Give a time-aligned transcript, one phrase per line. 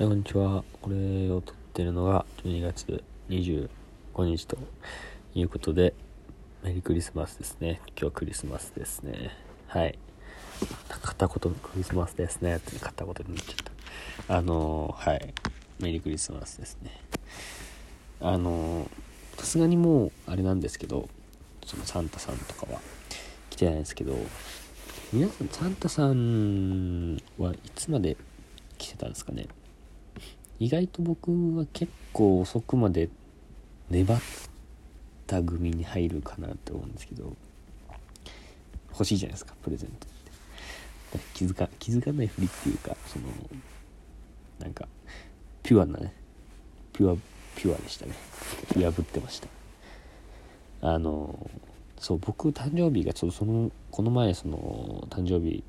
[0.00, 0.64] はいこんにちは。
[0.80, 3.68] これを撮ってるのが12月25
[4.24, 4.56] 日と
[5.34, 5.92] いうことで、
[6.64, 7.82] メリークリスマスですね。
[8.00, 9.36] 今日クリスマスですね。
[9.66, 9.98] はい。
[10.88, 12.56] 片言クリスマスですね。
[12.56, 13.56] って片言で言っちゃっ
[14.26, 14.38] た。
[14.38, 15.34] あのー、はい。
[15.80, 16.98] メリークリスマスですね。
[18.22, 18.88] あの
[19.36, 21.10] さすがにもう、あれなんですけど、
[21.66, 22.80] そのサンタさんとかは
[23.50, 24.16] 来てないんですけど、
[25.12, 28.16] 皆さん、サンタさんはいつまで
[28.78, 29.46] 来てたんですかね？
[30.60, 33.08] 意外と僕は結構遅くまで
[33.88, 34.20] 粘っ
[35.26, 37.34] た組に入るかなって思うんですけど
[38.90, 40.20] 欲しいじゃないですかプレゼントって。
[41.34, 43.24] 気づか気づかないふりっていうかその
[44.58, 44.86] なんか
[45.62, 46.12] ピュアなね
[46.92, 47.16] ピュア
[47.56, 48.12] ピュアでしたね。
[48.74, 49.48] 破ってました。
[50.82, 51.50] あの
[51.98, 55.64] そう僕誕生日がちょっとそのこの前その誕生日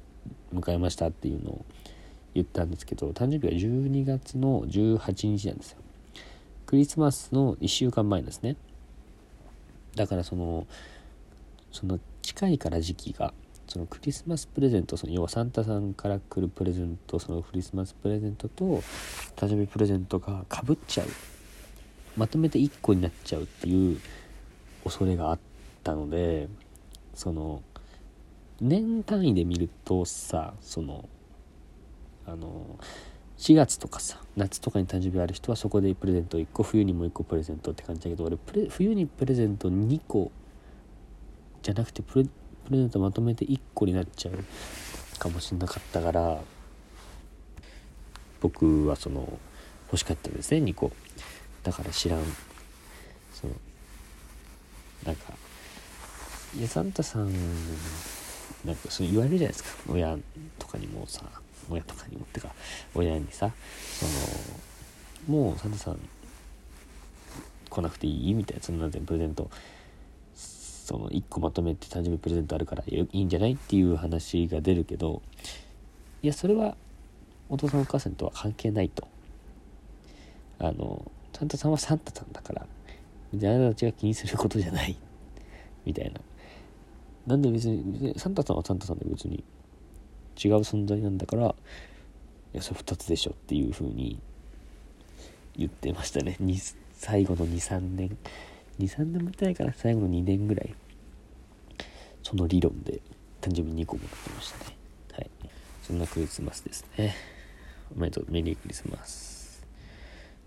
[0.54, 1.66] 迎えましたっていうのを
[2.34, 5.78] 言ったんですけど誕生日は12月の18日なんですよ。
[6.66, 8.56] クリスマスの1週間前ですね。
[9.96, 10.66] だからその
[11.72, 13.34] その近いから時期が
[13.68, 18.82] そのクリスマスプレゼントその要はサンタさんから来るプレゼントそのクリスマスプレゼントと
[19.36, 21.08] 誕生日プレゼントがかぶっちゃう。
[22.18, 24.00] まとめて1個になっちゃうっていう
[24.84, 25.40] 恐れがあっ
[25.84, 26.50] たので
[27.14, 27.62] その
[28.60, 31.08] 年単位で見るとさその
[32.26, 32.80] あの
[33.38, 40.32] 4月とかさ夏とかに誕生日ある人はそこでプレゼント1個冬にもう1個プレゼントって感じだけど俺プレ冬にプレゼント2個
[41.64, 46.40] じゃなくてプレプレゼントまとめて1個になっちゃうかもしんなかったから
[48.40, 49.40] 僕はその
[49.88, 50.92] 欲しかったですね2個。
[51.64, 52.24] だから知らん。
[53.34, 53.54] その
[55.06, 55.34] なんか
[56.58, 57.32] いやサンタさん
[58.66, 59.70] なんかそう言われるじゃないですか。
[59.90, 60.18] 親
[60.60, 61.24] とかにもさ。
[61.70, 62.50] 親とかにもってか
[62.96, 63.52] 親にさ
[65.28, 66.00] そのもうサンタさん
[67.70, 69.50] 来なくていいみたいなそんなでプレゼント
[70.36, 75.22] その1個まとめて誕生日プレゼントあるからいいんじゃないっていう話が出るけど
[76.22, 76.76] いやそれは
[77.50, 79.08] お父さんお母さんとは関係ないと。
[80.60, 84.96] あのサンタさんはサンタさんだからあなたたちが気にすることじゃない。
[85.86, 86.22] みたいな。
[87.28, 89.44] なんで別にサンタさんはサンタさんで別に
[90.44, 91.56] 違う存在なんだから
[92.54, 94.20] いやそれ2つでしょっていう風に
[95.56, 96.38] 言ってましたね。
[96.94, 98.18] 最後の23年。
[98.80, 100.74] 23年もってないから最後の2年ぐらい
[102.24, 103.02] その理論で
[103.42, 104.78] 誕生日2個もらってましたね。
[105.14, 105.30] はい。
[105.84, 107.16] そんなクリスマスですね。
[107.96, 108.26] おめでとう。
[108.30, 109.66] メリークリスマス。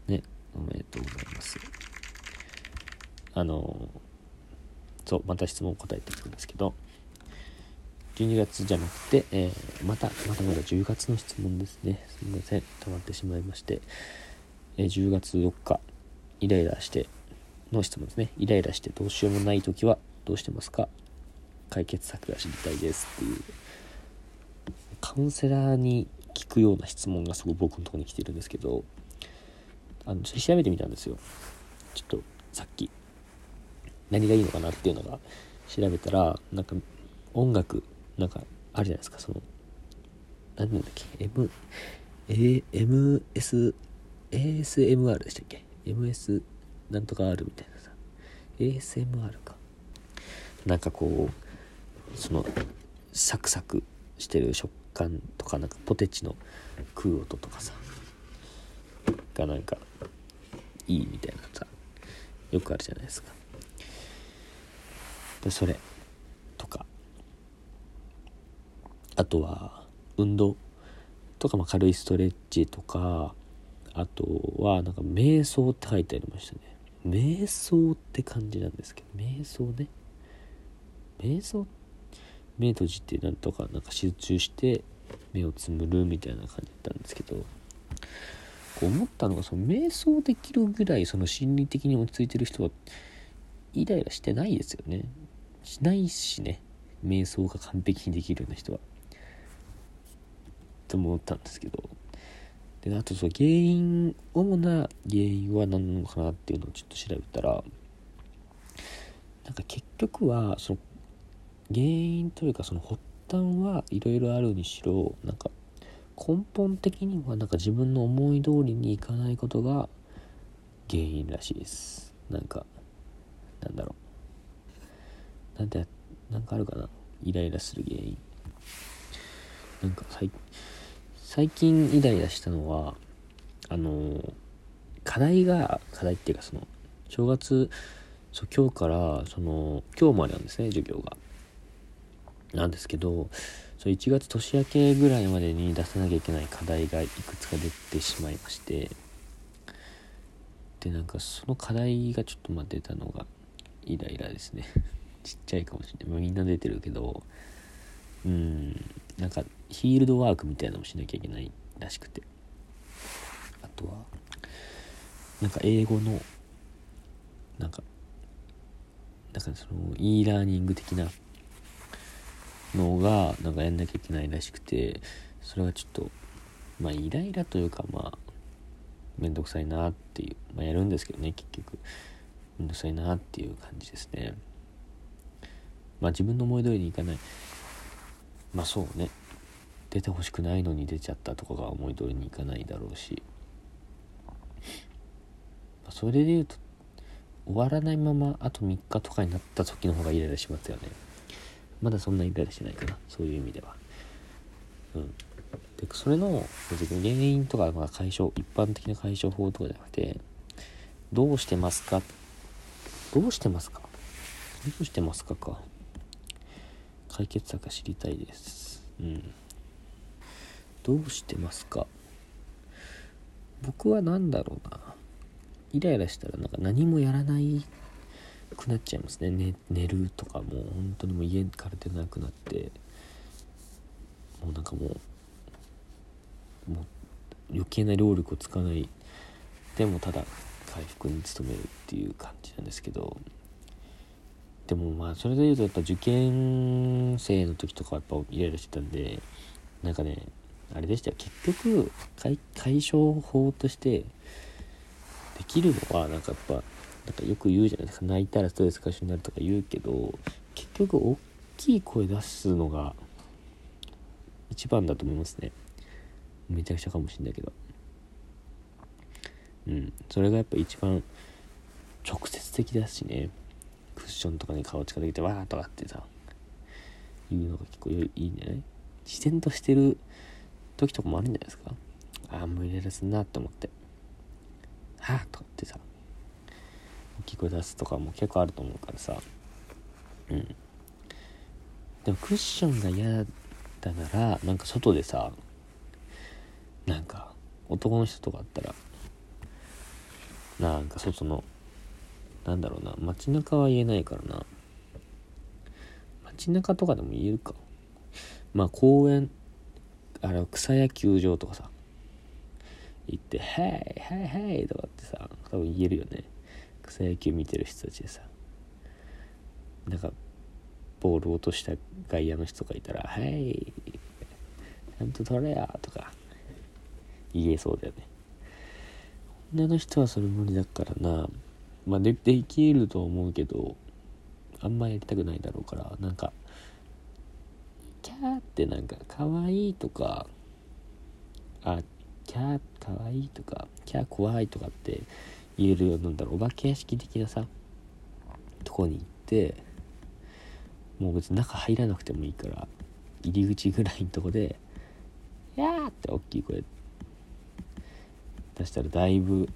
[0.08, 0.22] ね。
[0.54, 1.58] おめでとうございます。
[3.34, 3.88] あの
[5.04, 6.74] そうまた質問答えていくんですけど
[8.16, 12.04] 12月じゃなくて、えー、また、またまだ10月の質問ですね。
[12.08, 12.62] すみません。
[12.80, 13.80] 溜まってしまいまして、
[14.76, 15.80] えー、10月4日、
[16.40, 17.08] イライラして
[17.72, 18.28] の質問ですね。
[18.38, 20.88] イライラしてどうしようもない時はどうしてますか？
[21.70, 23.40] 解決策が知りたいですっていう、
[25.00, 28.84] カウンセラーに聞くような質問がすごい僕のところに来てるんですけど、
[30.06, 31.18] あの、ちょっと調べてみたんですよ。
[31.94, 32.90] ちょっと、さっき、
[34.10, 35.18] 何がいいのかなっていうのが
[35.68, 36.76] 調べたら、なんか、
[37.32, 37.82] 音楽
[38.18, 38.42] なんか、
[38.72, 39.42] あるじゃないですか、その、
[40.56, 41.50] 何なんだっけ、M、
[42.28, 43.74] A、MS、
[44.30, 46.42] ASMR でしたっけ ?MS
[46.90, 47.90] なんとか R みたいなさ、
[48.58, 49.56] ASMR か。
[50.66, 52.46] なんかこう、その、
[53.12, 53.82] サクサク
[54.18, 56.36] してる食感とか、なんかポテチの
[56.94, 57.72] 食う音とかさ、
[59.34, 59.76] がなんか、
[60.86, 61.66] いいみたいなさ、
[62.50, 63.32] よくあるじゃないですか。
[65.42, 65.76] で、それ。
[69.16, 69.86] あとは
[70.16, 70.56] 運動
[71.38, 73.34] とか、まあ、軽いストレッチとか
[73.92, 74.24] あと
[74.58, 76.60] はなんか瞑想って書いてありましたね。
[77.06, 79.88] 瞑想って感じなんですけど瞑想ね。
[81.20, 81.66] 瞑想？
[82.58, 84.82] 目閉じてなんとかなんか集中して
[85.32, 87.42] 目をつむるみたいな感じだったんですけどこ
[88.82, 92.70] う思ったのがその瞑想できるぐらいその心理的に落ち着いてる人は
[93.72, 95.04] イライラしてないですよね。
[95.62, 96.62] しないしね。
[97.04, 98.78] 瞑想が完璧にできるような人は。
[100.94, 101.82] と思ったんですけど。
[102.82, 107.64] であとそう原因主な原因は何なのかなっていうのをちょっと調べたら
[109.44, 110.78] なんか結局はその
[111.70, 113.00] 原因というかその発
[113.30, 115.50] 端はいろいろあるにしろなんか
[116.16, 119.88] 根本的にはなんか自分の思い通りにいかないことが
[120.90, 122.14] 原因らしいです。
[122.28, 122.66] なんか
[123.62, 123.94] なんだろ
[125.56, 125.58] う。
[125.58, 125.86] なんて
[126.30, 126.88] なんかあるかな。
[127.22, 128.18] イライラする原因。
[129.82, 130.38] なんか最近
[131.34, 132.94] 最近イライラしたのは
[133.68, 134.22] あの
[135.02, 136.64] 課題が課題っていうかその
[137.08, 137.70] 正月
[138.30, 141.16] そう今日からその今日までなんですね授業が。
[142.52, 143.30] なんですけど
[143.78, 148.92] そう1月年明けぐらいまでに出さなきゃいけない課題がいくつか出てしまいまして
[150.78, 153.26] でなんかその課題がちょっとまあ出たのが
[153.82, 154.66] イライラですね。
[155.24, 156.20] ちっちゃいかもしれない。
[156.20, 157.24] みんな出てるけど
[158.24, 158.84] うん。
[159.18, 162.22] なんかフィールドワークみたいなのもしなきゃいけないらしくて。
[163.62, 163.94] あとは
[165.40, 166.20] なんか英語の
[167.58, 167.82] なんか
[169.32, 171.08] なんかその e ラーニング的な
[172.74, 175.00] のがなんかやんなきゃいけないらしくて
[175.42, 176.10] それはちょっと
[176.80, 178.18] まあイライラというかまあ
[179.18, 181.78] めんどくさいなっていうまあやるんですけどね結局。
[182.58, 184.34] めんどくさいなっていう感じですね。
[186.00, 187.18] まあ自分の思い通りにいかない。
[188.54, 189.10] まあそうね。
[189.90, 193.22] 出てほしくないのに出ちゃったとかが思い通りにいかないだろうし、
[194.26, 194.34] ま
[195.90, 196.56] あ、それで言うと
[197.46, 200.88] 終わらないままあと3日とかになった時の方がイライラしますよね。
[201.80, 202.96] まだそんなイライラしないかな。
[203.08, 203.76] そういう意味では。
[204.96, 205.14] うん。
[205.76, 210.18] でそれの原因とかまあ解消一般的な解消法とかじゃなくて
[211.12, 212.02] どうしてますか？
[213.14, 213.80] どうしてますか？
[213.80, 213.88] ど
[214.80, 215.58] うしてますかか？
[217.16, 218.82] 解決策知りたいです。
[219.00, 219.32] うん。
[220.82, 221.86] どうしてますか？
[223.62, 224.80] 僕は何だろうな。
[225.72, 227.64] イライラしたらなんか何もやらない
[228.56, 229.30] くなっちゃいますね。
[229.30, 230.44] 寝寝るとかも。
[230.44, 232.72] う本当にもう家から出なくなって。
[234.42, 234.88] もうなんかも
[236.68, 236.84] うもう
[237.52, 238.88] 余計な労力を使わない。
[239.76, 240.24] でもただ
[240.74, 243.16] 回復に努めるっていう感じなんですけど。
[244.66, 249.20] でもまあそれで言うとやっぱ受験生の時とかはやっぱイライラしてたんで
[249.82, 250.22] なんかね
[250.74, 251.16] あれでしたよ。
[251.18, 251.30] 結
[251.62, 251.92] 局
[252.56, 254.04] 解消法として
[255.36, 256.62] できるのはなんかやっぱなん
[257.14, 258.06] かよく言うじゃないですか。
[258.06, 260.18] 泣いたらストレス解消になるとか言うけど
[260.54, 261.18] 結局大
[261.58, 262.94] きい声出すのが
[264.50, 265.52] 一番だと思いますね。
[266.48, 267.52] めちゃくちゃかもしんないけど。
[269.66, 269.92] うん。
[270.10, 271.02] それがやっぱ一番
[272.08, 273.28] 直接的だしね。
[273.94, 276.02] クッションとかに顔近づけてわーとかってさ
[277.30, 278.62] 言うのが結構いいんじゃない？
[279.06, 279.96] 自然としてる
[280.76, 281.70] 時とかもあるんじゃないですか？
[282.30, 283.70] ああもうイライラすんなって思って。
[285.00, 285.78] はあとかってさ
[287.20, 289.16] 大きい声出すとかも結構あると思うからさ。
[290.30, 290.54] うん。
[292.04, 293.24] でもクッションが嫌
[293.80, 295.32] だならなんか外でさ
[296.86, 297.32] なんか
[297.68, 298.74] 男の人とかあったら
[300.60, 301.42] なんか外の
[302.44, 302.94] なんだろうな。
[302.98, 304.46] 街中は言えないからな。
[306.24, 307.54] 街中とかでも言えるか。
[308.52, 309.30] まあ公園。
[310.20, 311.70] あれは草野球場とかさ。
[313.06, 316.24] 行って「はいはいはい」とかってさ多分言えるよね。
[316.82, 318.22] 草野球見てる人たちでさ。
[319.86, 320.12] なんか
[321.00, 321.72] ボール落とした
[322.08, 323.72] 外野の人がいたら「はい
[324.98, 326.10] ちゃんと取れや」とか
[327.34, 328.06] 言えそうだよね。
[329.54, 331.28] 女の人はそれ無理だからな。
[331.86, 333.76] まあでできると思うけど
[334.60, 336.32] あんまやりたくないだろうからなんか
[338.02, 340.26] キャーってなんか可愛いとか
[341.62, 341.80] あ
[342.24, 345.02] キャー可愛いとかキャー怖いとかって
[345.56, 347.44] 言えるようなんだろうお化け屋敷的なさ
[348.64, 349.54] とこに行って
[350.98, 352.66] もう別に中入らなくてもいいから
[353.22, 354.56] 入り口ぐらいのとこで
[355.56, 356.64] 「やー!」って大きい声
[358.54, 359.48] 出したらだいぶ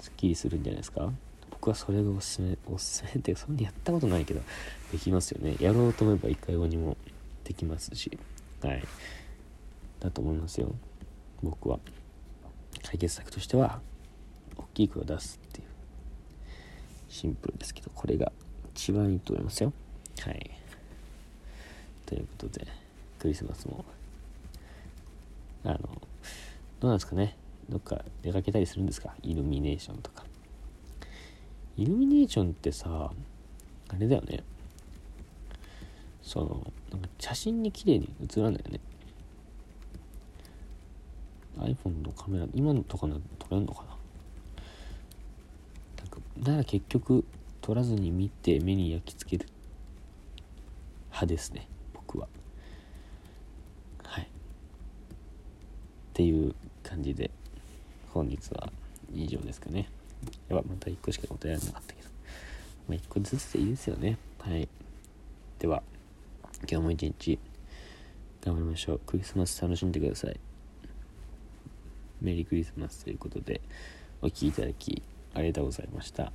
[0.00, 1.12] すっきりするんじゃないですか
[1.60, 4.40] 僕はそれがおすすめおすすめってそんなやったことないけど
[4.92, 5.56] できますよね。
[5.58, 6.96] やろうと思えば一回後にも
[7.44, 8.16] できますし。
[8.62, 8.82] はい。
[9.98, 10.72] だと思いますよ。
[11.42, 11.80] 僕は。
[12.84, 13.80] 解決策としては
[14.56, 15.66] 大きい声を出すっていう。
[17.08, 18.30] シンプルですけどこれが
[18.74, 19.72] 一番いいと思いますよ。
[20.20, 20.50] はい。
[22.06, 22.66] ということで
[23.18, 23.84] クリスマスも。
[25.64, 25.88] あのど
[26.82, 27.36] うなんですかね。
[27.68, 29.12] どっか出かけたりするんですか？
[29.22, 30.24] イルミネーションとか。
[31.78, 33.12] イルミネーションってさ
[33.88, 34.42] あれだよね。
[36.22, 38.80] そのなんか写真に綺麗に写らないよね。
[41.58, 43.88] iPhone のカメラ今のとかな撮れんのかな。
[45.98, 46.18] なんか
[46.50, 47.24] なら結局
[47.60, 49.48] 撮らずに見て目に焼き付ける
[51.06, 51.68] 派ですね。
[51.94, 52.26] 僕は。
[54.02, 54.24] はい。
[54.24, 54.26] っ
[56.12, 57.30] ていう感じで
[58.12, 58.72] 本日は
[59.14, 59.88] 以上ですかね。
[60.48, 62.08] やばまた1個しか答えられなかったけど。
[62.88, 64.18] まあ1個ずつでいいですよね。
[64.40, 64.68] はい。
[65.58, 65.82] では
[66.70, 67.38] 今日も一日
[68.44, 69.00] 頑張りましょう。
[69.06, 70.40] クリスマス楽しんでください。
[72.20, 73.60] メリークリスマスということで
[74.22, 75.02] お聴きいただき
[75.34, 76.32] ありがとうございました。